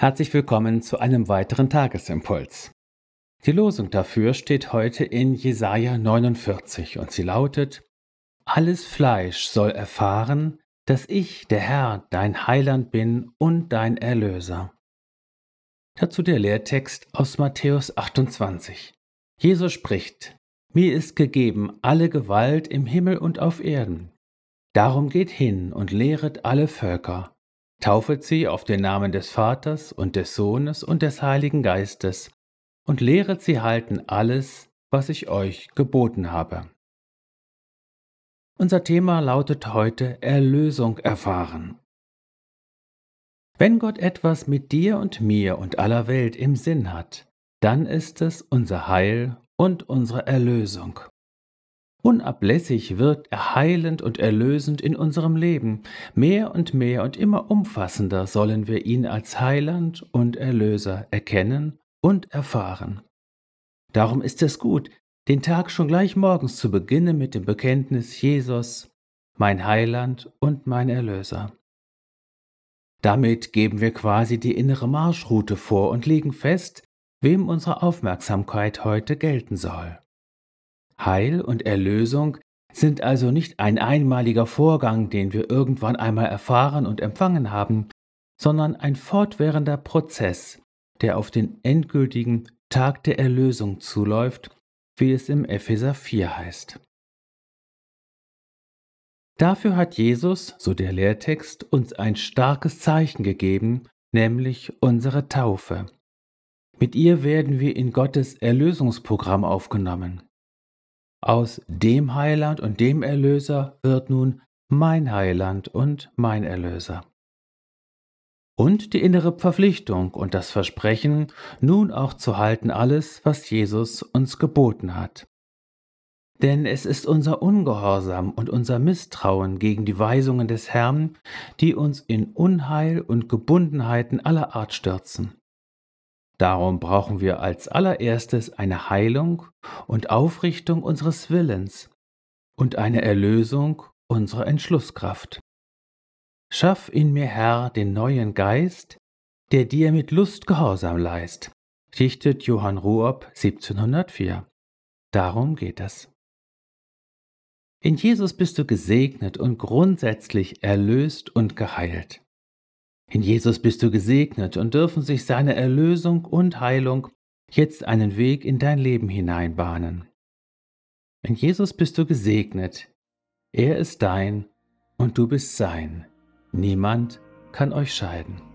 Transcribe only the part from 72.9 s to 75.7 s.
Damit geben wir quasi die innere Marschroute